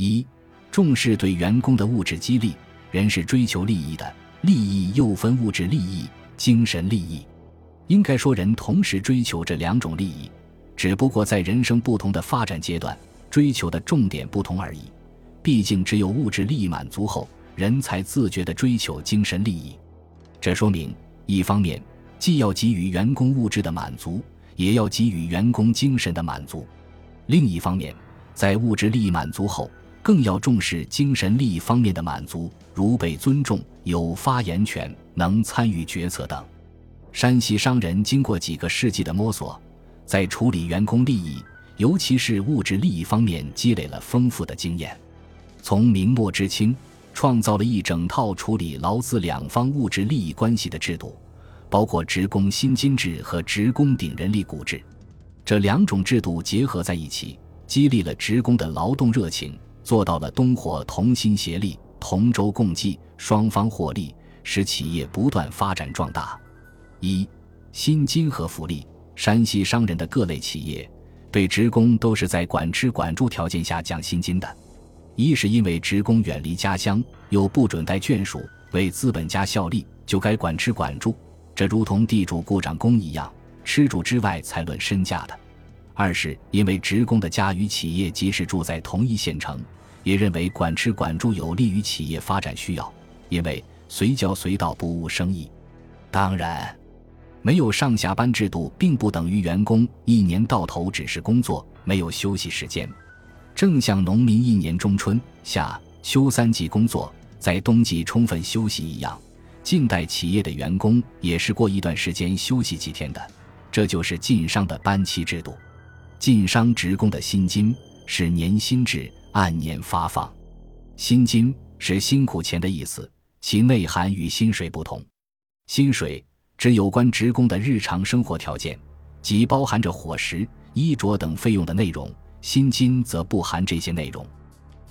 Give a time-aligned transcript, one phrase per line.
[0.00, 0.26] 一、
[0.70, 2.54] 重视对员工的物质激励。
[2.90, 7.24] 人是追求利益的，利益又分物质利益、精神利益。
[7.86, 10.30] 应该说，人同时追求这两种利益，
[10.74, 12.96] 只不过在人生不同的发展阶段，
[13.30, 14.80] 追求的重点不同而已。
[15.42, 19.76] 毕竟，只有物质利益满足后，人才自觉地追求精神利益。
[20.40, 20.94] 这说明，
[21.26, 21.80] 一方面
[22.18, 24.20] 既要给予员工物质的满足，
[24.56, 26.66] 也要给予员工精神的满足；
[27.26, 27.94] 另一方面，
[28.34, 29.70] 在物质利益满足后，
[30.02, 36.44] 更要重视精神利益方面的满足，如被尊重、有发言权、能参与决策等。
[37.12, 39.60] 山西商人经过几个世纪的摸索，
[40.06, 41.42] 在处理员工利益，
[41.76, 44.96] 尤其是物质利益方面，积累了丰富的经验。
[45.62, 46.76] 从明末至清。
[47.12, 51.14] 创造了一整套处理劳资两方物质利益关系的制度，
[51.68, 54.80] 包括职工薪金制和职工顶人力股制。
[55.44, 66.38] 这两种制度结合在一起，激励了职工的劳动热情，做到了东火同心协力、同舟共济，双方获利，使企业不断发展壮大。
[67.00, 67.28] 一、
[67.72, 68.86] 薪金和福利。
[69.16, 70.90] 山西商人的各类企业
[71.30, 74.56] 对职工都是在管吃管住条件下降薪金的。
[75.14, 78.40] 一是因为职工远离家乡，又不准带眷属，
[78.72, 81.14] 为资本家效力，就该管吃管住，
[81.54, 83.30] 这如同地主雇长工一样，
[83.62, 85.38] 吃住之外才论身价的。
[86.00, 89.60] 二是因为职工的家与企业即使住在同一县城，
[90.02, 92.90] 也认为管吃管住有利于企业发展需要，
[93.28, 95.50] 因为随叫随到不误生意。
[96.10, 96.74] 当然，
[97.42, 102.88] 没有上下班制度，并不等于员工一年到头只是工作，没有休息时间。
[103.54, 109.20] 正像农民一年中春夏秋三季工作，在冬季充分休息一样，
[109.62, 113.20] 近代企业的员工也是过一段时间休息几天的。
[113.70, 115.54] 这就是晋商的班期制度。
[116.20, 120.30] 晋商职工的薪金是年薪制，按年发放。
[120.94, 125.02] 薪金是辛苦钱的意思，其内涵与薪水不同。
[125.66, 126.22] 薪水
[126.58, 128.78] 指有关职工的日常生活条件，
[129.22, 132.14] 即包含着伙食、衣着等费用的内容。
[132.42, 134.26] 薪金则不含这些内容，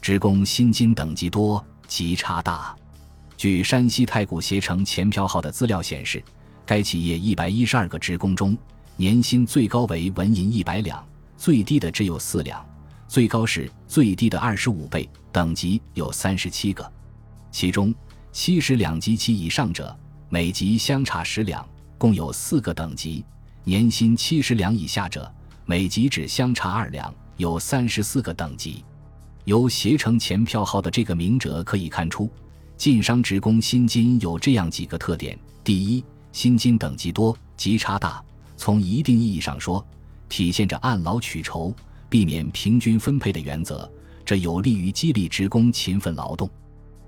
[0.02, 2.76] 职工薪金等级多，级差大。
[3.38, 6.24] 据山西太谷携程钱票号的资料显示，
[6.66, 8.58] 该企业一百一十二个职工中，
[8.96, 11.04] 年薪最高为纹银一百两，
[11.40, 12.64] 最低的只有四两，
[13.08, 16.92] 最高是最低的二十五倍，等级有三十七个。
[17.50, 17.96] 其中
[18.34, 21.66] 七十两及其以上者，每级相差十两，
[21.98, 23.24] 共有四个等级；
[23.64, 25.34] 年薪七十两以下者，
[25.66, 27.12] 每级只相差二两。
[27.38, 28.84] 有三十四个等级，
[29.46, 32.30] 由携程前票号的这个名者可以看出，
[32.76, 38.22] 晋商职工薪金有这样几个特点：第一，薪金等级多，级差大。
[38.58, 39.82] 从一定意义上说，
[40.30, 41.74] 体现着按劳取酬、
[42.08, 43.92] 避免平均分配的原则，
[44.24, 46.50] 这有利于激励职工勤奋劳动。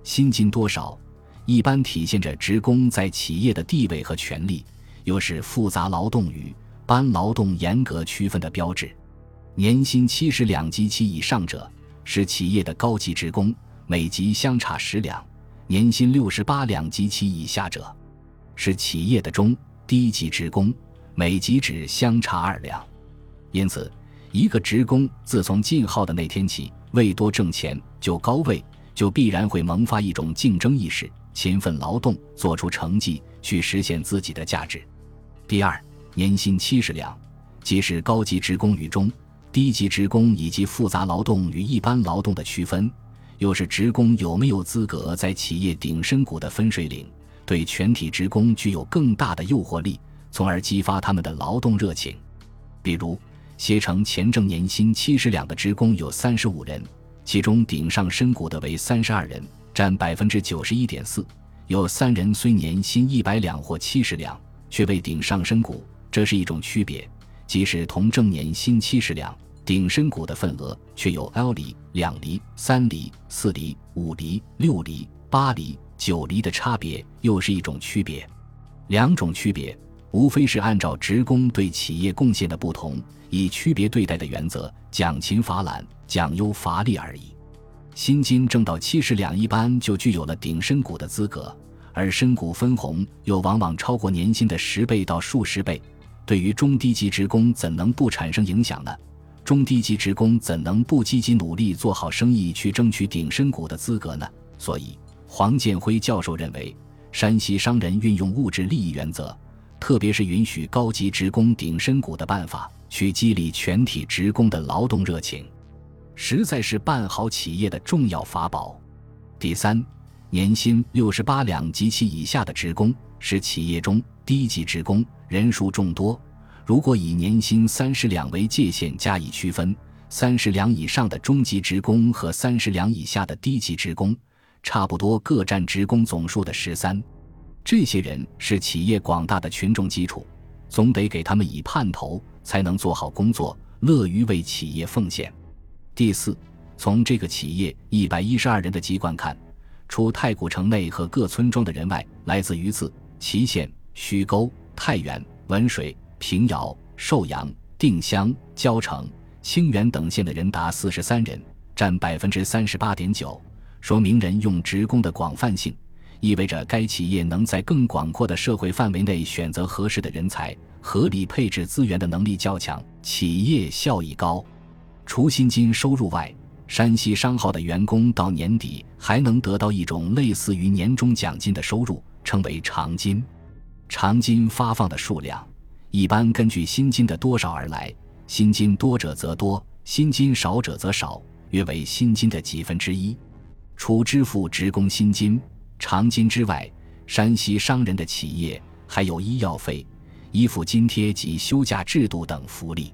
[0.04, 0.98] 薪金多少，
[1.46, 4.66] 一般体现着职工在企业的地位和权利，
[5.04, 6.54] 又是复杂劳动与
[6.86, 8.92] 班劳动严格区分的标志。
[9.54, 11.70] 年薪七十两及其以上者
[12.04, 13.54] 是企业的高级职工，
[13.86, 15.24] 每级相差十两；
[15.68, 17.96] 年薪六十八两及其以下者
[18.56, 19.56] 是企业的中
[19.86, 20.74] 低级职工，
[21.14, 22.82] 每级只相差二两。
[23.52, 23.92] 因此，
[24.32, 28.64] 一个职工自从进号的那天起，为多挣钱就高位，
[28.96, 34.82] 就必然会萌发一种竞争意识，勤奋劳动，做出成绩，去实现自己的价值。
[35.48, 35.78] 第二，
[36.14, 37.18] 年薪七十两，
[37.64, 39.12] 即是高级职工与中。
[39.52, 42.90] 低级职工以及复杂劳动与一般劳动的区分，
[43.38, 47.06] 又是职工有没有资格在企业顶深股的分水岭，
[47.46, 50.00] 对全体职工具有更大的诱惑力，
[50.32, 52.16] 从而激发他们的劳动热情。
[52.82, 53.20] 比如，
[53.62, 56.84] 携程前正年薪七十两的职工有三十五人，
[57.24, 59.40] 其中顶上身股的为三十二人，
[59.72, 61.24] 占百分之九十一点四。
[61.68, 64.36] 有三人虽年薪一百两或七十两，
[64.68, 67.08] 却未顶上身股，这是一种区别。
[67.46, 69.32] 即使同正年薪七十两，
[69.64, 78.28] 顶身股的份额却有 L 厘、两厘、三厘、四厘、五厘、六厘、八厘、九厘的差别，又是一种区别。
[78.88, 79.78] 两种区别，
[80.12, 87.34] 无非是按照职工对企业贡献的不同，以区别对待的原则，奖勤罚懒，奖优罚劣而已。
[87.96, 91.56] 薪金挣到七十两，一般就具有了顶身股的资格，
[91.94, 95.82] 而深股分红又往往超过年薪的十倍到数十倍。
[96.26, 98.96] 对于中低级职工怎能不产生影响呢？
[99.44, 104.28] 中低级职工怎能不积极努力做好生意，去争取顶身股的资格呢？
[104.58, 104.98] 所以，
[105.28, 106.76] 黄建辉教授认为，
[107.12, 109.36] 山西商人运用物质利益原则，
[109.82, 115.44] 特别是允许高级职工顶身股的办法，去激励全体职工的劳动热情。
[116.14, 118.80] 实在是办好企业的重要法宝。
[119.40, 119.84] 第三，
[120.30, 126.22] 年薪六十八两及其以下的职工是企业中低级职工，人数众多。
[126.64, 129.76] 如果以年薪三十两为界限加以区分，
[130.10, 134.16] 三十两以上的中级职工和三十两以下的低级职工，
[134.62, 137.02] 差不多各占职工总数的十三。
[137.64, 140.26] 这些人是企业广大的群众基础，
[140.68, 145.32] 总得给他们以盼头，才能做好工作，乐于为企业奉献。
[145.94, 146.36] 第四，
[146.76, 149.38] 从这个企业一百一十二人的籍贯看，
[149.88, 159.08] 除太古城内和各村庄的人外，来自于自祁县、徐沟、太原、文水、平遥、寿阳、定襄、交城、
[159.42, 161.40] 清源等县的人达四十三人，
[161.76, 163.40] 占百分之三十八点九，
[163.80, 165.76] 说明人用职工的广泛性，
[166.22, 174.44] 意味着该企业能在更广阔的社会范围内选择合适的人才，合理配置资源的能力较强，企业效益高。
[175.04, 176.34] 除薪金收入外，
[176.68, 183.22] 山西商号的员工到年底还能得到一种类似于年终奖金的收入，称为长金。
[183.90, 185.46] 长金发放的数量
[185.90, 187.94] 一般根据薪金的多少而来，
[188.28, 191.20] 薪金多者则多，薪金少者则少，
[191.50, 193.18] 约为薪金的几分之一。
[193.76, 195.42] 除支付职工薪金、
[195.82, 196.72] 长金之外，
[197.08, 199.84] 山西商人的企业还有医药费、
[200.32, 202.94] 衣服津贴及休假制度等福利。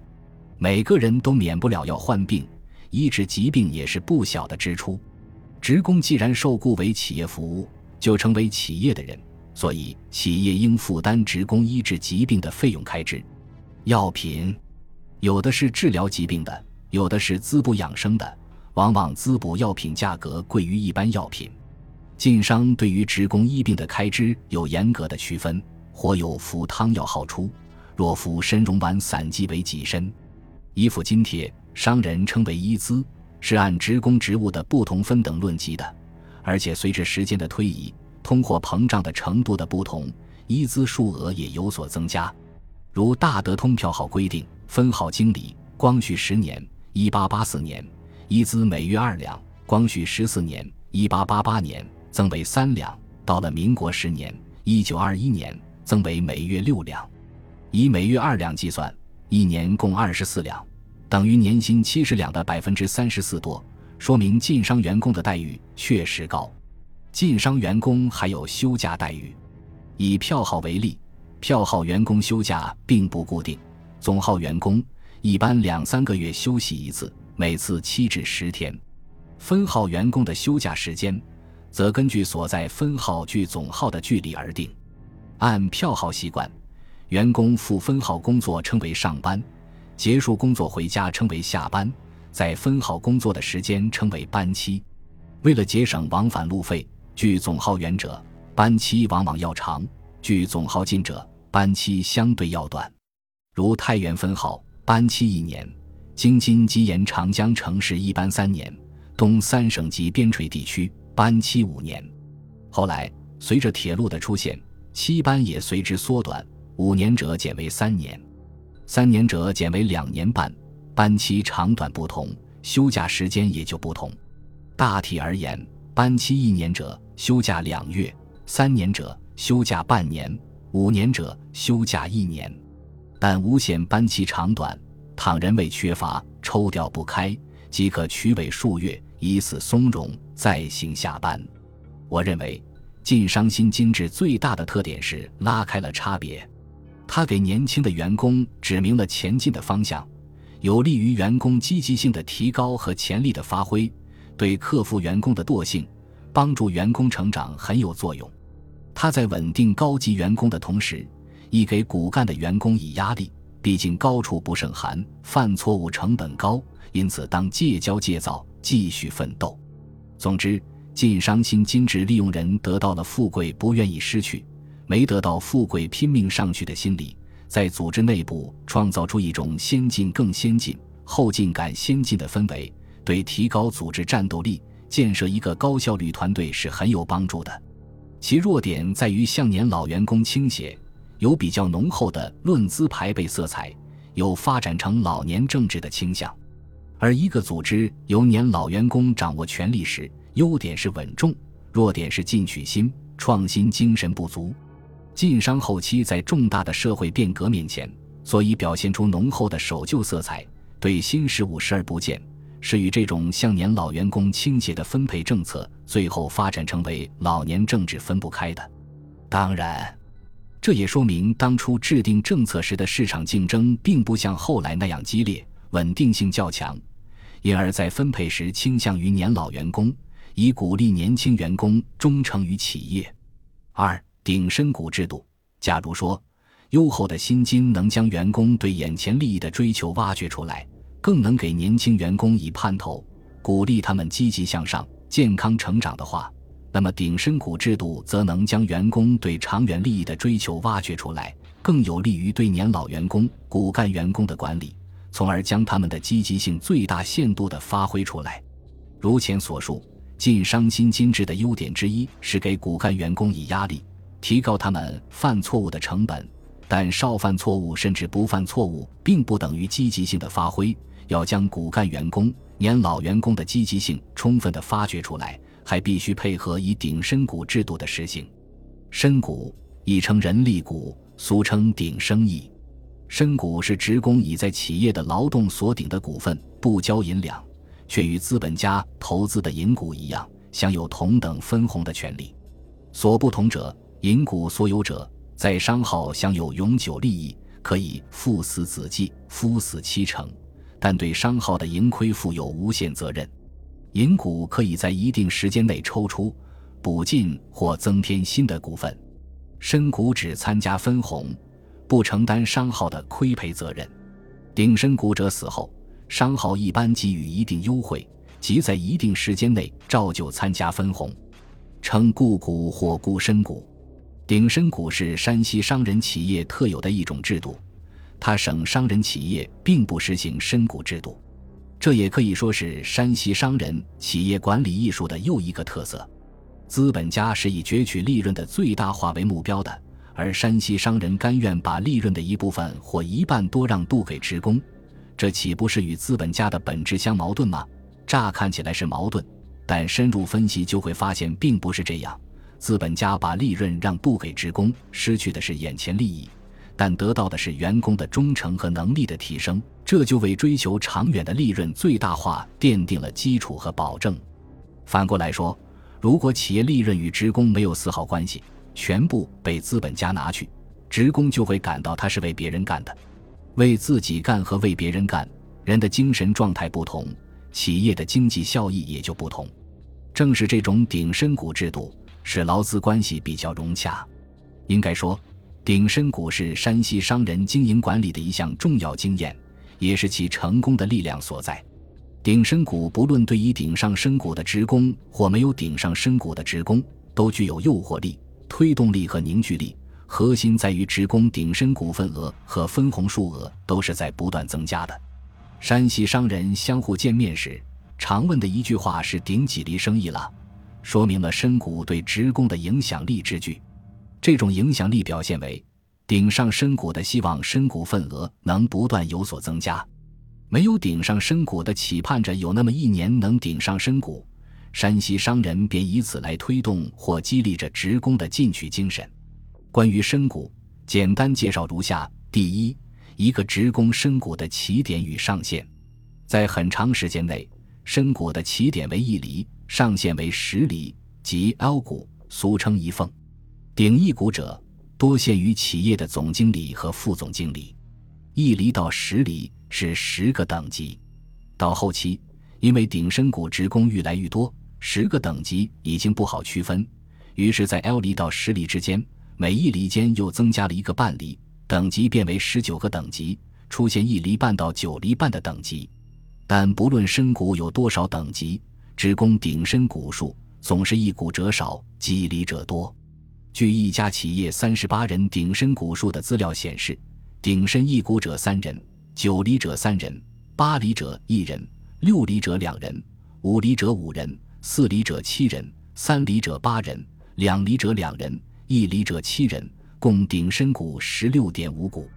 [0.57, 2.48] 每个人都免不了要患病，
[2.89, 4.98] 医治疾病也是不小的支出。
[5.60, 7.68] 职工既然受雇为企业服务，
[8.00, 9.19] 就成为企业的人，
[9.54, 13.22] 所以企业应负担职工医治疾病的费用开支。
[13.83, 14.56] 药品，
[15.19, 18.38] 有的是治疗疾病的，有的是滋补养生的，
[18.75, 21.51] 往往滋补药品价格贵于一般药品。
[22.18, 25.62] 晋商对于职工医病的开支有严格的区分，
[25.92, 27.48] 或有服汤药号出，
[27.96, 30.12] 若服参茸丸散剂为己身。
[30.74, 33.06] 衣服津贴，商人称为衣资，
[33.40, 35.96] 是按职工职务的不同分等论级的，
[36.42, 37.94] 而且随着时间的推移，
[38.24, 40.12] 通货膨胀的程度的不同，
[40.48, 42.34] 衣资数额也有所增加。
[42.92, 47.86] 如大德通票号规定，分号经理，光绪十年（一八八四年），
[48.28, 51.86] 衣资每月二两；光绪十四年（一八八八年），
[52.18, 54.34] 增为三两；到了民国十年
[54.66, 55.56] （一九二一年），
[55.86, 57.08] 增为每月六两。
[57.69, 58.92] 以每月二两计算。
[59.30, 60.66] 一年共二十四两，
[61.08, 63.64] 等于年薪七十两的百分之三十四多，
[64.00, 66.52] 说明晋商员工的待遇确实高。
[67.12, 69.36] 晋商员工还有休假待遇。
[69.96, 70.98] 以票号为例，
[71.40, 73.60] 票号员工休假并不固定，
[74.00, 74.84] 总号员工
[75.22, 78.75] 一般两三个月休息一次，每次七至十天。
[79.38, 81.22] 分号员工的休假时间，
[81.77, 84.68] 则根据所在分号距总号的距离而定。
[85.38, 86.50] 按票号习惯。
[87.09, 89.39] 员工赴分号工作称为上班，
[89.95, 91.94] 结束工作回家称为下班，
[92.31, 94.83] 在分号工作的时间称为班期。
[95.44, 96.83] 为了节省往返路费，
[97.15, 98.19] 距总号远者，
[98.56, 99.83] 班期往往要长；
[100.19, 102.91] 距总号近者，班期相对要短。
[103.53, 105.63] 如太原分号，班期一年；
[106.15, 108.68] 京津冀沿长江城市一般三年；
[109.15, 112.08] 东三省及边陲地区班期五年。
[112.69, 114.56] 后来随着铁路的出现，
[114.94, 116.46] 期班也随之缩短。
[116.75, 118.22] 五年者减为三年，
[118.86, 120.54] 三年者减为两年半，
[120.94, 122.30] 班期长短不同，
[122.62, 124.12] 休假时间也就不同。
[124.75, 125.60] 大体而言，
[125.96, 130.40] 班期一年者休假两月，三年者休假半年，
[130.71, 132.56] 五年者休假一年。
[133.19, 134.80] 但无限班期长短，
[135.16, 137.36] 倘人未缺乏，抽调不开，
[137.71, 141.42] 即可取尾数月，以此松容，再行下班。
[142.09, 142.64] 我认为，
[143.04, 146.47] 晋商新精制最大的特点是拉开了差别。
[147.07, 150.07] 它给年轻的员工指明了前进的方向，
[150.59, 153.92] 有利于员工积极性的提高和潜力的发挥，
[154.36, 155.88] 对克服员工的惰性、
[156.33, 158.30] 帮助员工成长很有作用。
[158.94, 161.07] 它在稳定高级员工的同时，
[161.50, 163.31] 亦给骨干的员工以压力。
[163.61, 166.61] 毕竟高处不胜寒，犯错误成本高，
[166.92, 169.59] 因此当戒骄戒躁，继续奋斗。
[170.18, 170.61] 总之，
[170.94, 174.45] 晋商新精致利用人得到了富贵，不愿意失去。
[174.85, 182.73] 没得到富贵拼命上去的心理，在组织内部创造出一种先进更先进、后进感先进的氛围，
[183.04, 187.61] 对提高组织战斗力、建设一个高效率团队是很有帮助的。
[188.19, 190.78] 其弱点在于向年老员工倾斜，
[191.19, 193.74] 有比较浓厚的论资排辈色彩，
[194.14, 196.33] 有发展成老年政治的倾向。
[197.00, 201.33] 而一个组织由年老员工掌握权力时，优点是稳重，
[201.71, 204.54] 弱点是进取心、创新精神不足。
[205.14, 207.92] 晋商后期在重大的社会变革面前，
[208.24, 210.45] 所以表现出浓厚的守旧色彩，
[210.80, 212.21] 对新事物视而不见，
[212.62, 218.71] 是与这种向年老员工倾斜的分配政策，最后发展成为老年政治分不开的。
[219.28, 219.96] 当然，
[220.68, 226.78] 这也说明当初制定政策时的市场竞争并不像后来那样激烈，稳定性较强，
[227.42, 229.95] 因而，在分配时倾向于年老员工，
[230.33, 233.16] 以鼓励年轻员工忠诚于企业。
[233.71, 235.26] 二顶深股制度，
[235.62, 236.21] 假如说
[236.71, 240.68] 优厚的薪金能将员工对眼前利益的追求挖掘出来。
[241.00, 243.02] 更能给年轻员工以盼头，
[243.42, 246.30] 鼓励他们积极向上、健康成长的话，
[246.71, 254.76] 那么顶深股制度则能将员工对长远利益的追求挖掘出来，更有利于对年老员工、骨干员工的管理，
[255.12, 258.42] 从而将他们的积极性最大限度地发挥出来。
[259.00, 259.83] 如前所述，
[260.18, 263.83] 晋商薪金制的优点之一是给骨干员工以压力，
[264.19, 266.28] 提高他们犯错误的成本，
[266.68, 270.76] 但少犯错误甚至不犯错误，并不等于积极性的发挥。
[271.07, 278.26] 要将骨干员工、年老员工的积极性充分的发掘出来，还必须配合以顶身股制度的实行。
[278.90, 282.50] 身股亦称人力股，俗称顶生意。
[283.09, 287.44] 身股是职工已在企业的劳动所顶的股份，不交银两，
[287.86, 292.33] 却与资本家投资的银股一样，享有同等分红的权利。
[292.94, 300.31] 所不同者，银股所有者在商号享有永久利益，可以父死子继，夫死妻成。
[300.80, 303.30] 但对商号的盈亏负有无限责任，
[303.97, 306.31] 银股可以在一定时间内抽出、
[306.83, 308.95] 补进或增添新的股份。
[309.57, 311.35] 深股只参加分红，
[311.87, 313.89] 不承担商号的亏赔责任。
[314.54, 315.73] 顶深股者死后，
[316.07, 318.07] 商号一般给予一定优惠，
[318.39, 321.11] 即在一定时间内照旧参加分红，
[321.81, 323.66] 称固股或固深股。
[324.27, 327.57] 顶深股是山西商人企业特有的一种制度。
[328.19, 331.19] 他省商人企业并不实行深股制度，
[331.80, 336.07] 这也可以说是山西商人企业管理艺术的又一个特色。
[336.68, 339.81] 资本家是以攫取利润的最大化为目标的，
[340.14, 344.60] 而山西商人甘愿把利润的一部分或一半多让渡给职工，
[345.16, 347.66] 这岂不是与资本家的本质相矛盾吗？
[348.06, 349.26] 乍看起来是矛盾，
[349.66, 352.19] 但深入分析就会发现并不是这样。
[352.57, 356.28] 资本家把利润让渡给职工，失去的是眼前利益。
[356.78, 364.16] 但得到的是员工的忠诚和能力的提升，这就为追求长远的利润最大化奠定了基础和保证。
[364.86, 365.57] 反过来说，
[366.00, 368.44] 如果企业利润与职工没有丝毫关系，
[368.76, 370.48] 全部被资本家拿去，
[370.88, 372.96] 职工就会感到他是为别人干的。
[373.56, 375.28] 为自己干和为别人干，
[375.66, 377.07] 人的精神状态不同，
[377.52, 379.48] 企业的经济效益也就不同。
[380.14, 381.92] 正是这种顶深股制度，
[382.22, 384.06] 使劳资关系比较融洽。
[384.68, 385.19] 应该说。
[385.68, 389.36] 顶深股是山西商人经营管理的一项重要经验，
[389.80, 391.62] 也是其成功的力量所在。
[392.24, 396.81] 顶深股不论对于顶上深股的职工或没有顶上深股的职工，
[397.14, 399.76] 都具有诱惑力、推动力和凝聚力。
[400.06, 404.97] 核心在于职工顶深股份额和分红数额都是在不断增加的。
[405.59, 407.62] 山西商人相互见面时
[407.97, 410.31] 常问的一句话是“顶几厘生意了”，
[410.81, 413.62] 说明了深股对职工的影响力之巨。
[414.21, 415.64] 这种影响力表现为，
[416.06, 419.86] 顶上深股的希望深股份额能不断有所增加，
[420.50, 424.26] 没有顶上深股的期盼着有那么一年能顶上深股，
[424.74, 429.09] 山西商人便以此来推动或激励着职工的进取精神。
[429.71, 430.52] 关于深股，
[430.86, 432.76] 简单介绍如下：第一，
[433.16, 435.68] 一个职工深股的起点与上限，
[436.26, 437.47] 在很长时间内，
[437.83, 443.12] 深股的起点为一厘，上限为十厘，即 L 股，俗称一俸。
[443.78, 444.60] 顶一股者
[444.98, 447.76] 多限于企业的总经理和副总经理，
[448.34, 451.00] 一厘到十厘是十个等级。
[451.57, 452.19] 到后期，
[452.60, 456.84] 因为顶深股职工愈来愈多，十个等级已经不好区分，
[457.36, 459.06] 于是，在 L 厘到十厘之间，
[459.36, 463.38] 每一厘间又增加了一个半厘，等级变为十九个等级，
[463.69, 465.88] 出现一厘半到九厘半的等级。
[466.48, 468.60] 但不论深股有多少等级，
[468.96, 472.92] 职工顶深股数总是一股者少，几厘者多。
[473.57, 476.95] 据一家企业三十八人顶深股数的资料显示，
[477.42, 478.80] 顶深一股者三人，
[479.16, 480.21] 九厘者三人，
[480.56, 481.68] 八厘者一人，
[482.02, 483.04] 六厘者两人，
[483.42, 487.04] 五厘者五人，四厘者七人，三厘者八人，
[487.37, 492.07] 两厘者两人，一厘者七人，共顶深股十六点五股。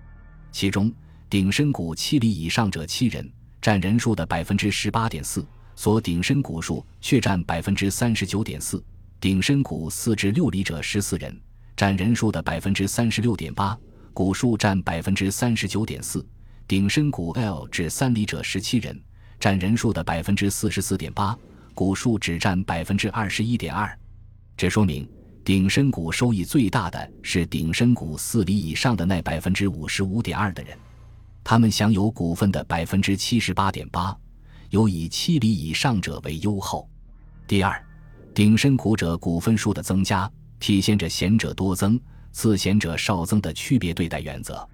[0.53, 0.93] 其中，
[1.31, 3.27] 顶深股七厘以上者七人，
[3.63, 5.43] 占人数的百分之十八点四，
[5.75, 8.85] 所顶深股数却占百分之三十九点四。
[9.21, 11.39] 顶身股四至六厘者十四人，
[11.77, 13.79] 占人数的百分之三十六点八，
[14.15, 16.27] 股数占百分之三十九点四。
[16.67, 18.99] 顶身股 L 至三厘者十七人，
[19.39, 21.37] 占人数的百分之四十四点八，
[21.75, 23.95] 股数只占百分之二十一点二。
[24.57, 25.07] 这说明
[25.45, 30.75] 顶身股收益最大的是顶身股四厘以上的那百分之五十五点二的人，
[31.45, 34.17] 他们享有股份的百分之七十八点八，
[34.71, 36.89] 有以七厘以上者为优厚。
[37.47, 37.85] 第二，
[38.33, 42.01] 顶身股者股份数的增加，体现着贤者多增、
[42.33, 44.67] 次贤者少增的区别对待原则。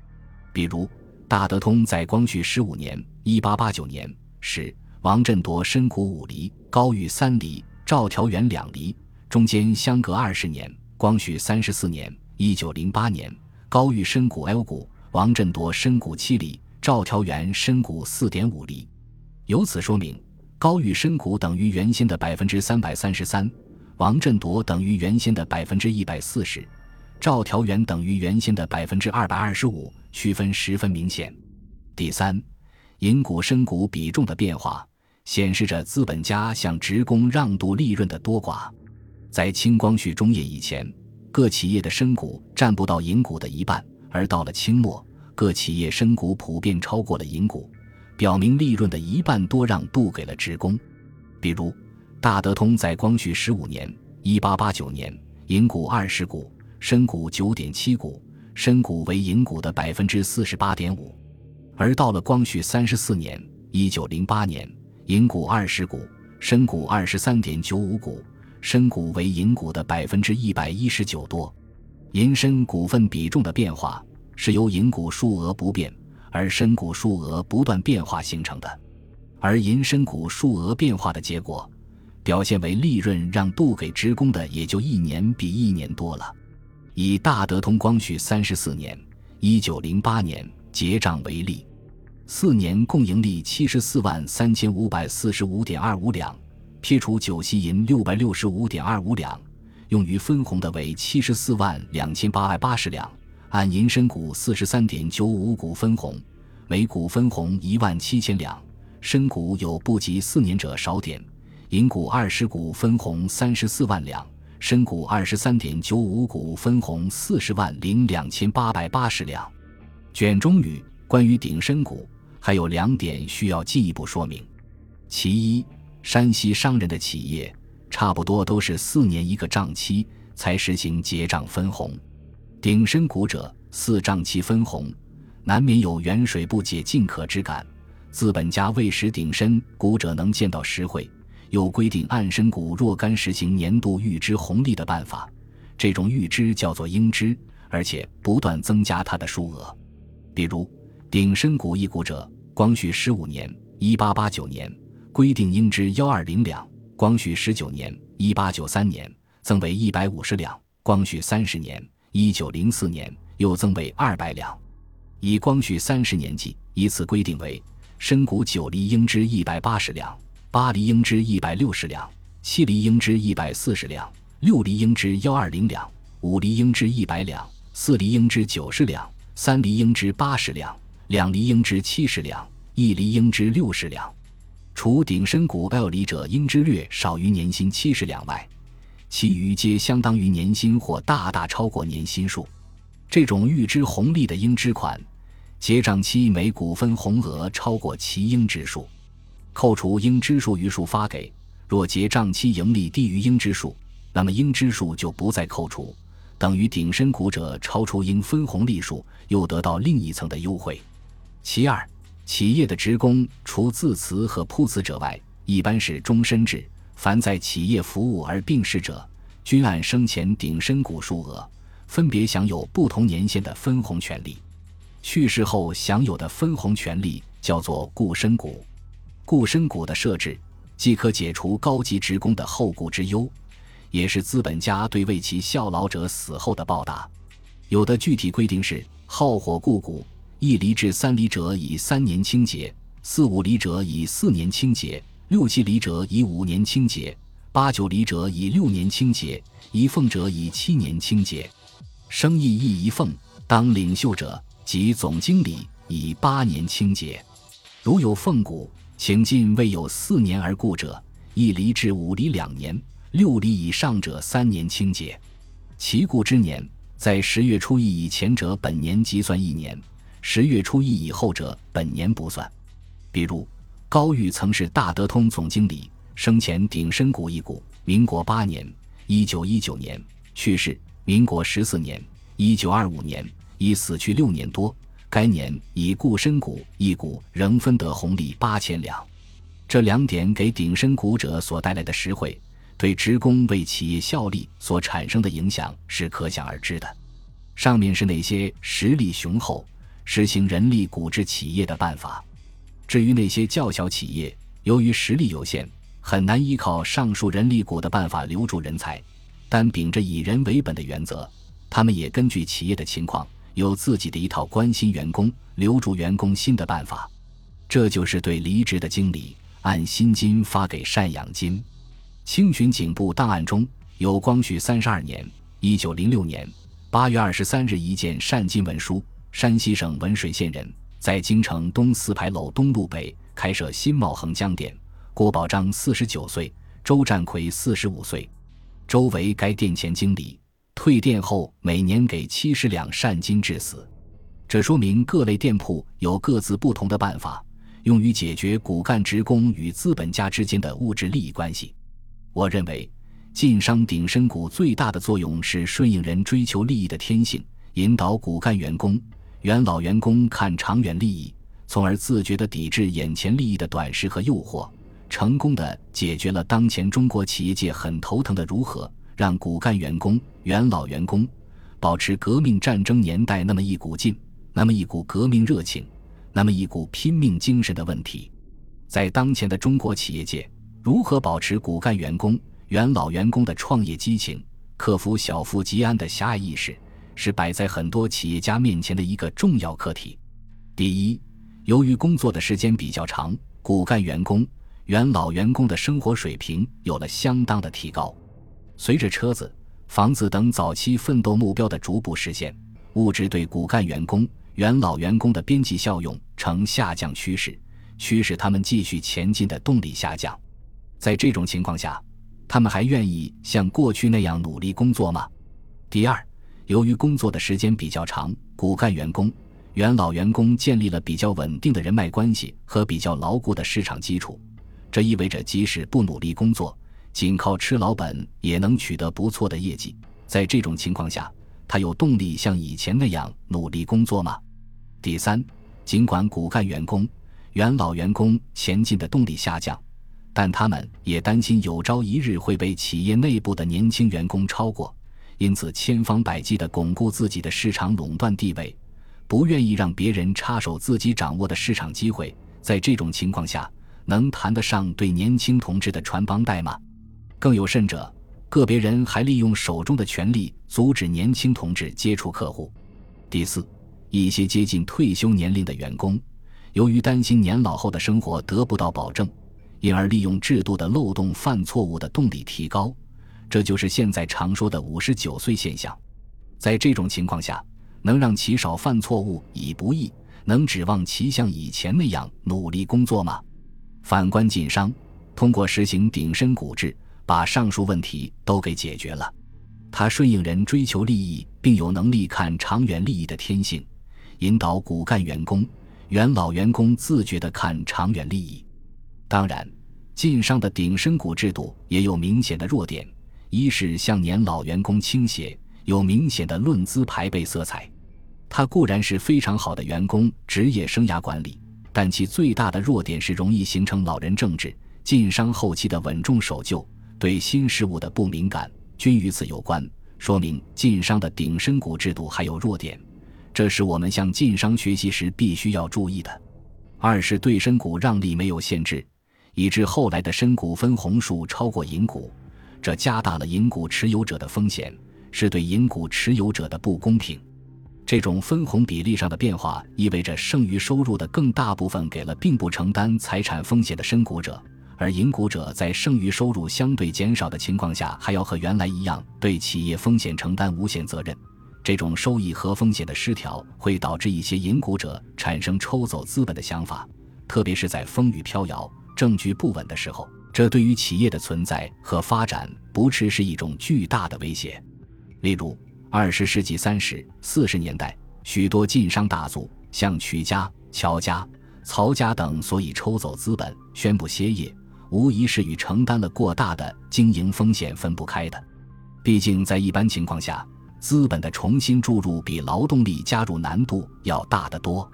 [0.52, 0.88] 比如，
[1.26, 8.94] 大德通在光绪十五年（一八八九年）时，王振铎身股五厘，高于三厘；赵调元两厘。
[9.28, 13.34] 中间相隔二十年，光绪三十四年（一九零八年），
[13.68, 18.86] 高玉深股 L 股，王振铎深股七厘，赵调元深股四点五厘。
[19.46, 20.18] 由此说明，
[20.58, 23.50] 高玉深股等于原先的百分之三百三十三，
[23.98, 26.66] 王振铎等于原先的百分之一百四十，
[27.20, 31.34] 赵调元等于原先的百分之二百二十五，区分十分明显。
[31.94, 32.42] 第三，
[33.00, 34.86] 银股深股比重的变化，
[35.26, 38.70] 显示着资本家向职工让渡利润的多寡。
[39.30, 40.90] 在清光绪中叶以前，
[41.30, 47.70] 各企业的深股占不到银股的一半，而到了清末，各企业深股普遍超过了银股，
[48.16, 50.78] 表明利润的一半多让渡给了职工。
[51.40, 51.73] 比如，
[52.20, 53.92] 大德通在光绪十五年
[54.23, 58.20] （一八八九年），银股二十股，深股九点七股，
[58.54, 61.14] 深股为银股的百分之四十八点五；
[61.76, 64.68] 而到了光绪三十四年（一九零八年），
[65.06, 66.00] 银股二十股，
[66.40, 68.23] 深股二十三点九五股。
[68.62, 71.54] 深股为银股的百分之一百一十九多，
[72.12, 74.04] 银深股份比重的变化
[74.35, 75.92] 是由银股数额不变
[76.30, 78.80] 而深股数额不断变化形成的，
[79.40, 81.68] 而银深股数额变化的结果，
[82.23, 86.35] 表现为利润让渡给职工的也就一年比一年多了。
[86.95, 88.99] 以大德通光绪三十四年
[89.40, 91.66] （一九零八年）结账为例，
[92.26, 96.35] 四年共盈利七十四万三千五百四十五点二五两。
[96.80, 99.40] 撇除酒息银六百六十五点二五两，
[99.88, 103.11] 用于分红的为七十四万两千八百八十两，
[103.50, 106.20] 按银深股四十三点九五股分红，
[106.66, 108.61] 每股分红一万七千两。
[109.00, 111.22] 深股有不及四年者少点，
[111.68, 114.26] 银股二十股分红三十四万两，
[114.59, 119.48] 深股二十三点九五股分红四十万零两千八百八十两。
[120.12, 122.09] 卷中语关于顶深股
[122.40, 124.44] 还有两点需要进一步说明，
[125.09, 125.64] 其一。
[126.02, 127.52] 山西商人的企业
[127.90, 130.06] 差不多都是四年一个账期
[130.37, 131.90] 才实行结账分红，
[132.66, 134.92] 顶身股者四胀气分红，
[135.44, 137.64] 难免有远水不解近渴之感。
[138.11, 141.09] 资本家为使顶身股者能见到实惠，
[141.50, 145.31] 又规定按身股若干实行年度预支红利的办法，
[145.79, 149.72] 这种预支叫做应支，而且不断增加它的数额。
[150.35, 150.68] 比如
[151.09, 153.48] 顶身股一股者，光绪十五年
[153.79, 154.68] （一八八九年）。
[155.14, 159.09] 规定应支幺二零两，光绪十九年（一八九三年）
[159.40, 161.81] 增为一百五十两，光绪三十年
[162.18, 164.57] （一九零四年）又增为二百两。
[165.20, 167.62] 以光绪三十年计，依次规定为：
[167.98, 170.16] 深谷九厘应支一百八十两，
[170.50, 172.09] 八厘应支一百六十两，
[172.40, 175.87] 七厘应支一百四十两，六厘应支幺二零两，
[176.22, 180.74] 五厘应支一百两，四厘应支九十两，三厘应支八十两，
[181.09, 184.11] 两厘应支七十两，一厘应支六十两。
[184.74, 188.48] 除顶身股 L 厘者应支略少于年薪七十两外，
[189.09, 192.47] 其余皆相当于年薪或大大超过年薪数。
[193.09, 195.01] 这种预支红利的应支款，
[195.59, 198.88] 结账期每股分红额超过其应支数，
[199.53, 201.33] 扣除应支数余数发给。
[201.69, 203.75] 若结账期盈利低于应支数，
[204.12, 205.95] 那么应支数就不再扣除，
[206.38, 210.81] 等于顶身股者超出应分红利数，又得到另一层的优惠。
[211.42, 211.88] 其二。
[212.25, 216.69] 企业的职工除自辞和铺辞者外，一般是终身制。
[216.96, 219.06] 凡在企业服务而病逝者，
[219.44, 221.48] 均按生前顶身股数额，
[221.87, 224.38] 分别享有不同年限的分红权利。
[225.02, 228.64] 去世后享有的分红权利叫做固身股。
[229.24, 230.37] 固身股的设置，
[230.76, 233.28] 既可解除高级职工的后顾之忧，
[233.90, 237.09] 也是资本家对为其效劳者死后的报答。
[237.68, 240.04] 有的具体规定是：耗火固股。
[240.38, 247.16] 一离至三离者以三年清结，四五离者以四年清结，六七厘者以五年清洁，
[247.50, 251.50] 八九厘者以六年清洁，一俸者以七年清洁。
[252.08, 253.12] 生意一一俸，
[253.44, 257.20] 当领袖者及总经理以八年清洁。
[257.82, 261.02] 如有俸股，请进未有四年而故者，
[261.34, 265.18] 一离至五厘两年，六厘以上者三年清洁。
[265.76, 266.64] 其故之年，
[266.96, 269.76] 在十月初一以前者，本年即算一年。
[270.22, 272.48] 十月初一以后者，本年不算。
[273.10, 273.44] 比如，
[273.88, 277.62] 高玉曾是大德通总经理，生前鼎身股一股。
[277.85, 278.66] 民国八年
[279.07, 280.03] （一九一九年）
[280.35, 282.03] 去世，民国十四年
[282.37, 283.25] （一九二五年）
[283.59, 284.75] 已死去六年多。
[285.09, 289.01] 该年以固身股一股仍分得红利八千两。
[289.68, 292.38] 这两点给鼎身股者所带来的实惠，
[292.77, 296.96] 对职工为企业效力所产生的影响是可想而知的。
[297.55, 299.64] 上面是那些实力雄厚、
[300.05, 302.22] 实行人力股制企业的办法。
[302.87, 305.68] 至于那些较小企业，由于实力有限，
[306.01, 309.03] 很难依靠上述人力股的办法留住人才。
[309.49, 311.29] 但秉着以人为本的原则，
[311.70, 317.09] 他们也根据企业的情况，有自己的一套关心员工、留住员工心的办法。
[317.68, 321.62] 这就是对离职的经理按薪金发给赡养金。
[322.25, 323.66] 清巡警部档案中
[323.99, 325.25] 有光绪三十二年
[325.61, 326.49] （一九零六年）。
[326.90, 330.72] 八月二十三日，一件善金文书：山西省文水县人，
[331.07, 334.77] 在京城东四牌楼东路北开设新茂横江店。
[335.14, 338.29] 郭宝章四十九岁，周占奎四十五岁。
[338.88, 340.37] 周为该店前经理，
[340.75, 343.88] 退店后每年给七十两善金致死。
[344.49, 347.40] 这说明各类店铺有各自不同的办法，
[347.85, 351.73] 用于解决骨干职工与资本家之间的物质利益关系。
[352.33, 352.90] 我认为。
[353.33, 359.01] 晋商鼎深谷最大的作用是顺应人追求利益的天性，引导骨干员工、
[359.42, 361.33] 元老员工看长远利益，
[361.66, 364.68] 从而自觉地抵制眼前利益的短视和诱惑，
[365.09, 371.27] 成功地解决了当前中国企业界很头疼的如何让骨干员工、元老员工
[371.79, 374.18] 保持革命战争年代那么一股劲、
[374.53, 375.87] 那么一股革命热情、
[376.33, 378.31] 那么一股拼命精神的问题。
[378.88, 380.49] 在当前的中国企业界，
[380.83, 382.38] 如何保持骨干员工？
[382.68, 384.42] 元老员工的创业激情，
[384.77, 386.77] 克服小富即安的狭隘意识，
[387.16, 390.16] 是摆在很多企业家面前的一个重要课题。
[390.76, 391.20] 第一，
[391.64, 394.46] 由于工作的时间比较长，骨干员工、
[394.85, 398.14] 元老员工的生活水平有了相当的提高。
[398.76, 399.52] 随着车子、
[399.88, 402.55] 房子等早期奋斗目标的逐步实现，
[402.92, 407.59] 物质对骨干员工、元老员工的边际效用呈下降趋势，
[407.96, 410.38] 驱使他们继续前进的动力下降。
[410.98, 412.02] 在这种情况下，
[412.46, 415.26] 他们还愿意像过去那样努力工作吗？
[415.88, 416.25] 第二，
[416.66, 419.33] 由于工作的时间比较长，骨干员工、
[419.74, 424.40] 元老员工建立了比较稳定的人脉关系和比较牢固的市场基础，
[424.90, 426.76] 这意味着即使不努力工作，
[427.12, 429.94] 仅靠吃老本也能取得不错的业绩。
[430.26, 431.31] 在这种情况下，
[431.68, 434.37] 他有动力像以前那样努力工作吗？
[435.00, 435.44] 第三，
[435.85, 437.09] 尽管骨干员工、
[437.52, 439.81] 元老员工前进的动力下降。
[440.33, 444.92] 但他们也担心有朝一日会被企业内部的年轻员工超过，
[445.38, 448.75] 因此千方百计地巩固自己的市场垄断地位，
[449.27, 452.35] 不愿意让别人插手自己掌握的市场机会。
[452.62, 453.70] 在这种情况下，
[454.05, 456.79] 能谈得上对年轻同志的传帮带吗？
[457.38, 458.12] 更有甚者，
[458.49, 462.72] 个别人还利用手中的权力阻止年轻同志接触客户。
[463.29, 463.66] 第四，
[464.11, 466.18] 一些接近退休年龄的员工，
[466.72, 469.29] 由于担心年老后的生活得不到保证。
[469.81, 472.92] 因而利用制度的漏洞犯错误的动力提高，
[473.48, 475.96] 这就是现在常说的“五十九岁现象”。
[476.59, 477.62] 在这种情况下，
[478.02, 480.12] 能让其少犯错误已不易，
[480.44, 483.40] 能指望其像以前那样努力工作吗？
[484.02, 484.92] 反观晋商，
[485.35, 489.32] 通过实行鼎身股制，把上述问题都给解决了。
[489.90, 493.85] 他顺应人追求利益，并有能力看长远利益的天性，
[494.40, 495.66] 引导骨干员工、
[496.09, 498.64] 元老员工自觉地看长远利益。
[499.26, 499.68] 当然，
[500.14, 503.06] 晋商的鼎身股制度也有明显的弱点：
[503.50, 507.88] 一是向年老员工倾斜，有明显的论资排辈色彩。
[508.48, 511.59] 它固然是非常好的员工职业生涯管理，
[511.92, 514.74] 但其最大的弱点是容易形成老人政治。
[515.04, 516.85] 晋商后期的稳重守旧，
[517.18, 523.00] 对新事物的不敏感，均与此有关，说明晋商的顶深股制度还有弱点，
[523.54, 526.42] 这是我们向晋商学习时必须要注意的。
[526.98, 529.06] 二是对深股让利没有限制。
[529.54, 532.30] 以致后来的深股分红数超过银股，
[532.87, 534.96] 这加大了银股持有者的风险，
[535.33, 537.37] 是对银股持有者的不公平。
[538.07, 544.62] 这种分红比例上的变化，意味着剩余收入的更大部分给了并不承担财产风险的深股者，
[544.96, 551.37] 而银股者在剩余收入相对减少的情况下，还要和原来一样对企业风险承担无限责任。
[551.83, 557.05] 这种收益和风险的失调，会导致一些银股者产生抽走资本的想法，
[557.49, 558.88] 特别是在风雨飘摇。
[559.16, 564.83] 政局不稳的时候，这对于企业的存在和发展不啻是一种巨大的威胁。
[565.42, 571.47] 例如，二十世纪三十四十年代，许多晋商大族，像曲家、乔家，
[571.85, 574.75] 曹家等所以抽走资本、宣布歇业，
[575.11, 578.59] 无疑是与承担了过大的经营风险分不开的。
[579.23, 580.66] 毕竟，在一般情况下，
[580.99, 585.07] 资本的重新注入比劳动力加入难度要大得多。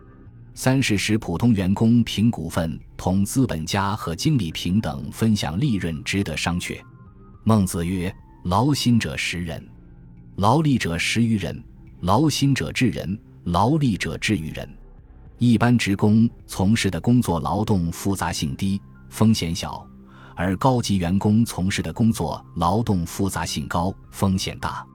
[0.54, 6.78] 三是使普通员工凭股份同资本家和经理平等分享利润，值得商榷。
[7.42, 9.66] 孟子曰：“劳心者十人，
[10.36, 11.62] 劳力者十余人。
[12.00, 14.68] 劳心者治人，劳力者治于人。”
[15.38, 19.84] 一般职工从事的工作劳动复杂性低，风险小；
[20.36, 24.86] 而高级员工从事的工作劳动复杂性高，风险大。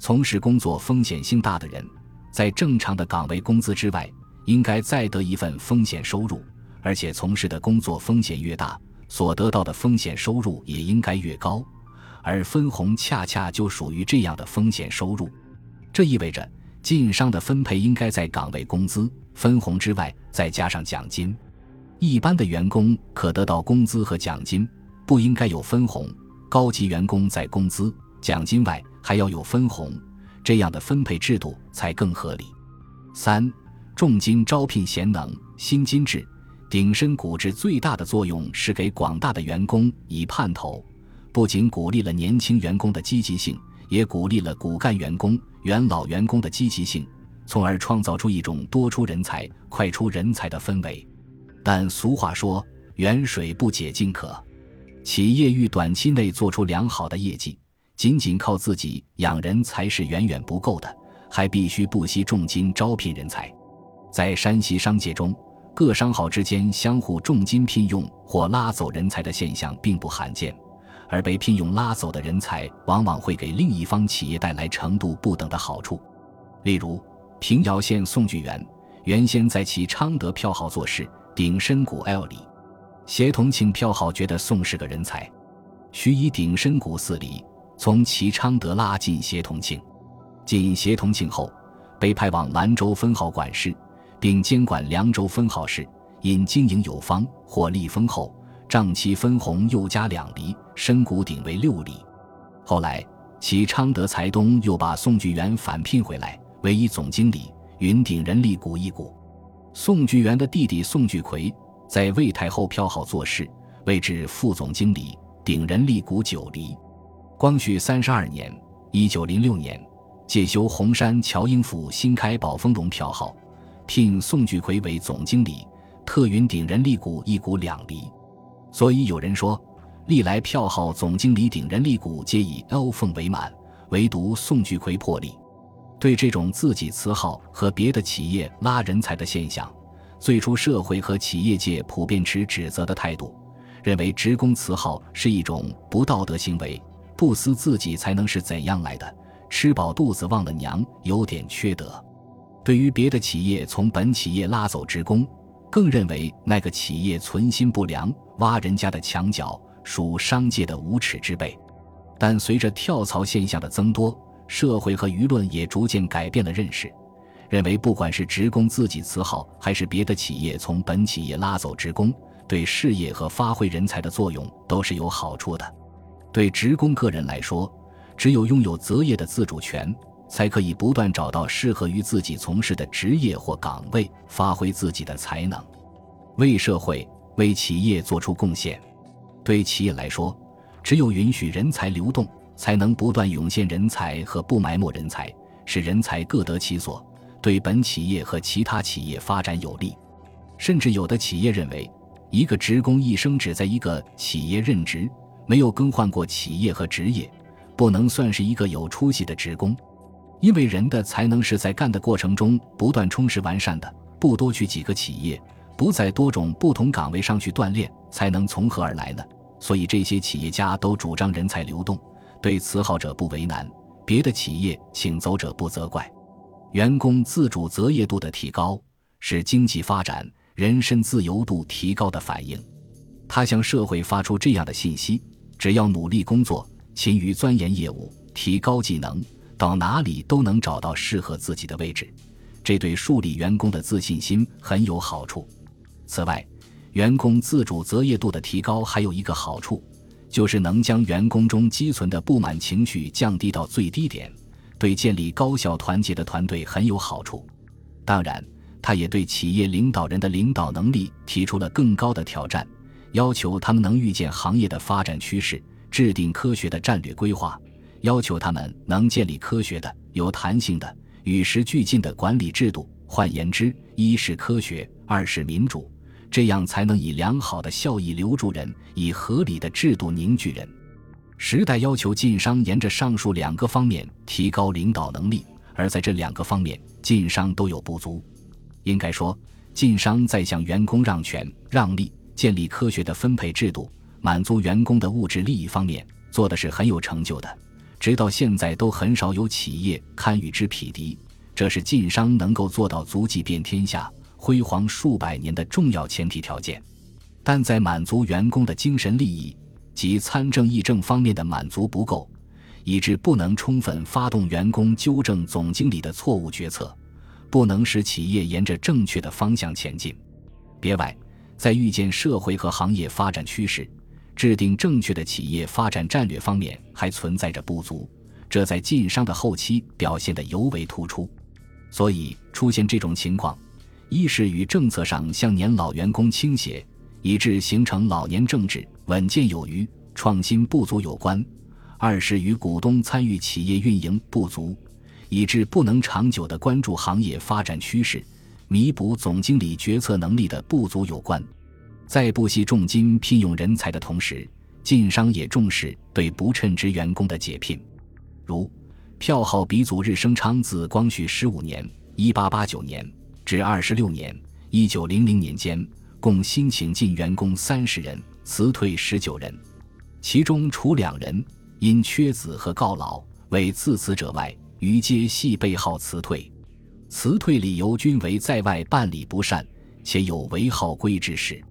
[0.00, 1.86] 从事工作风险性大的人，
[2.32, 4.10] 在正常的岗位工资之外，
[4.44, 6.42] 应该再得一份风险收入，
[6.82, 8.78] 而且从事的工作风险越大，
[9.08, 11.64] 所得到的风险收入也应该越高。
[12.22, 15.28] 而分红恰恰就属于这样的风险收入，
[15.92, 16.48] 这意味着。
[16.82, 21.34] 晋商的分配应该在岗位工资、分红之外再加上奖金。
[21.98, 24.68] 一般的员工可得到工资和奖金，
[25.06, 26.06] 不应该有分红。
[26.50, 29.98] 高级员工在工资、奖金外还要有分红，
[30.44, 32.44] 这样的分配制度才更合理。
[33.14, 33.50] 三、
[33.94, 36.26] 重金招聘贤能，薪金制、
[36.68, 40.84] 顶身股制最大的作用是给广大的员工以盼头，
[41.32, 43.58] 不仅鼓励了年轻员工的积极性。
[43.90, 47.06] 也鼓励了骨干员工、元老员工的积极性，
[47.46, 51.06] 从而创造出一种多出人才、快出人才的氛围。
[51.62, 52.64] 但俗话说
[52.96, 54.34] “远水不解近渴”，
[55.04, 57.58] 企业欲短期内做出良好的业绩，
[57.94, 60.96] 仅仅靠自己养人才是远远不够的，
[61.30, 63.52] 还必须不惜重金招聘人才。
[64.14, 65.34] 在山西商界中，
[65.74, 70.54] 各商号之间相互重金聘用或拉走人才的现象并不罕见。
[71.08, 76.00] 而被聘用拉走的人才，往往会给另一方企业带来程度不等的好处。
[76.62, 77.02] 例如，
[77.40, 78.64] 平遥县宋巨源
[79.02, 82.38] 原先在其昌德票号做事，鼎深谷 L 里，
[83.06, 85.28] 协同庆票号觉得宋是个人才，
[85.90, 87.44] 许以鼎深谷四里
[87.76, 89.82] 从其昌德拉进协同庆。
[90.46, 91.50] 进协同庆后，
[91.98, 93.74] 被派往兰州分号管事，
[94.24, 95.86] 并监管凉州分号事。
[96.22, 98.34] 因经营有方，获利丰厚。
[98.66, 102.02] 账期分红又加两厘，深谷顶为六厘。
[102.64, 103.04] 后来，
[103.38, 109.14] 其昌德财东又把宋巨源返聘回来，为一总经理，云顶人力股一股。
[109.74, 111.54] 宋巨源的弟弟宋巨奎
[111.86, 113.46] 在魏太后票号做事，
[113.84, 116.74] 位至副总经理，顶人力股九厘。
[117.36, 118.50] 光绪三十二年
[118.90, 119.78] （一九零六年），
[120.26, 123.36] 借修红山乔英府新开宝丰隆票号，
[123.86, 125.66] 聘宋巨奎为总经理，
[126.04, 128.10] 特云鼎人力股一股两厘。
[128.72, 129.60] 所以有人说，
[130.06, 133.52] 历来票号总经理顶人力股皆以 L 奉为满，
[133.90, 135.34] 唯独宋巨奎破例。
[136.00, 139.72] 对这种自己辞号和别的企业拉人才的现象，
[140.18, 143.34] 最初社会和企业界普遍持指责的态度，
[143.82, 146.82] 认为职工辞号是一种不道德行为，
[147.16, 149.16] 不思自己才能是怎样来的，
[149.48, 152.03] 吃饱肚子忘了娘，有点缺德。
[152.64, 155.26] 对于别的企业从本企业拉走职工，
[155.70, 161.56] 更认为那个企业存心不良，挖人家的墙角，属商界的无耻之辈。
[162.18, 166.90] 但随着跳槽现象的增多，社会和舆论也逐渐改变了认识，
[167.50, 172.14] 认为不管是职工自己辞好，还是别的企业从本企业拉走职工，
[172.48, 175.74] 对事业和发挥人才的作用都是有好处的。
[176.32, 177.70] 对职工个人来说，
[178.16, 179.94] 只有拥有择业的自主权。
[180.28, 185.62] 才可以不断找到适合于自己从事的职业或岗位，发挥自己的才能，
[186.36, 187.06] 为社会、
[187.36, 188.80] 为企业做出贡献。
[189.42, 190.36] 对企业来说，
[190.82, 195.32] 只有允许人才流动，才能不断涌现人才和不埋没人才，
[195.64, 197.04] 使人才各得其所，
[197.42, 199.96] 对本企业和其他企业发展有利。
[200.56, 201.90] 甚至有的企业认为，
[202.30, 205.08] 一个职工一生只在一个企业任职，
[205.46, 207.30] 没有更换过企业和职业，
[207.76, 209.76] 不能算是一个有出息的职工。
[210.40, 215.40] 因为人的才能是在干的过程中不断充实完善的，不多去几个企业，
[215.76, 219.24] 不在多种不同岗位上去锻炼，才能从何而来呢？
[219.58, 221.98] 所以这些企业家都主张人才流动，
[222.42, 223.66] 对辞号者不为难，
[224.04, 226.10] 别的企业请走者不责怪。
[226.72, 228.78] 员工自主择业度的提高，
[229.20, 232.62] 是经济发展、人身自由度提高的反应。
[233.26, 235.22] 他向社会发出这样的信息：
[235.56, 239.24] 只要努力工作，勤于钻研业务，提高技能。
[239.56, 242.12] 到哪里都能找到适合自己的位置，
[242.62, 245.48] 这对树立员工的自信心很有好处。
[246.06, 246.44] 此外，
[246.92, 249.82] 员工自主择业度的提高还有一个好处，
[250.28, 254.32] 就是能将员工中积存的不满情绪降低到最低点，
[254.78, 257.46] 对建立高效团结的团队很有好处。
[258.04, 258.44] 当然，
[258.82, 262.66] 他也对企业领导人的领导能力提出了更高的挑战，
[263.12, 267.58] 要求他们能预见行业的发展趋势，制定科学的战略规划，
[268.04, 272.86] 要求他们能建立科学的、有弹性的、与时俱进的管理制度。
[273.06, 275.90] 换言之，一是科学，二是民主，
[276.30, 280.68] 这样才能以良好的效益留住人，以合理的制度凝聚人。
[281.38, 288.22] 时代要求晋商沿着上述两个方面提高领导能力，而在这两个方面，晋商都有不足。
[288.82, 289.36] 应该说，
[289.72, 293.90] 晋商在向员工让权让利、建立科学的分配制度、
[294.20, 297.58] 满足员工的物质利益方面，做的是很有成就的。
[298.04, 301.18] 直到现在，都很少有企业堪与之匹敌。
[301.54, 306.82] 这是晋商能够做到足迹遍天下、辉煌数百年的重要前提条件。
[307.42, 309.56] 但在满足员工的精神利益。
[309.94, 312.28] 及参政议政方面的满足不够，
[312.82, 316.94] 以致不能充分发动员工纠正总经理的错误决策，
[317.48, 320.14] 不能使企业沿着正确的方向前进。
[320.78, 321.16] 别外，
[321.56, 323.88] 在预见社会和行业发展趋势、
[324.34, 328.08] 制定正确的企业发展战略方面还存在着不足，
[328.48, 331.28] 这在晋商的后期表现得尤为突出。
[331.90, 333.56] 所以出现这种情况，
[334.08, 336.84] 一是与政策上向年老员工倾斜。
[337.26, 341.42] 以致形成老年政治稳健有余、创新不足有关；
[341.96, 344.76] 二是与股东参与企业运营不足，
[345.30, 348.22] 以致不能长久地关注行业发展趋势，
[348.68, 351.42] 弥补总经理决策能力的不足有关。
[352.06, 354.48] 在不惜重金聘用人才的同时，
[354.82, 357.80] 晋商也重视对不称职员工的解聘。
[358.44, 358.70] 如
[359.18, 363.10] 票号鼻祖日升昌自光绪十五年（一八八九年）
[363.44, 364.36] 至二十六年
[364.70, 365.86] （一九零零年）间。
[366.20, 369.54] 共新请进员工三十人，辞退十九人，
[370.22, 371.44] 其中除两人
[371.80, 376.50] 因缺子和告老为自辞者外，余皆系被号辞退。
[377.10, 379.66] 辞退理由均为在外办理不善，
[380.02, 381.62] 且有违号规之事。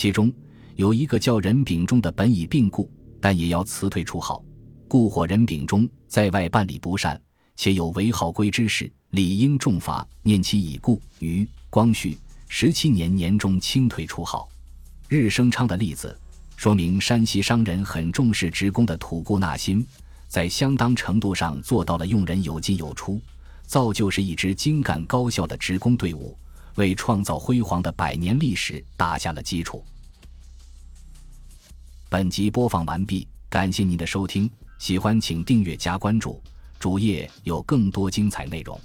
[0.00, 0.32] 其中
[0.76, 4.42] 有一个叫任秉忠的，本已病故，但也要辞退出号，
[4.88, 7.20] 故或任秉忠在外办理不善，
[7.54, 10.08] 且有违号规之事，理应重罚。
[10.22, 12.16] 念其已故，于光绪。
[12.48, 14.48] 十七年年中清退出号，
[15.06, 16.18] 日升昌的例子，
[16.56, 19.86] 说明山西商人很重视职工的吐故纳新，
[20.28, 23.20] 在相当程度上做到了用人有进有出，
[23.66, 26.34] 造就是一支精干高效的职工队伍，
[26.76, 29.84] 为创造辉煌的百年历史打下了基础。
[32.08, 36.42] 本集播放完毕，感谢您的收听，喜欢请订阅加关注，
[36.78, 38.80] 主页有更多精彩内容。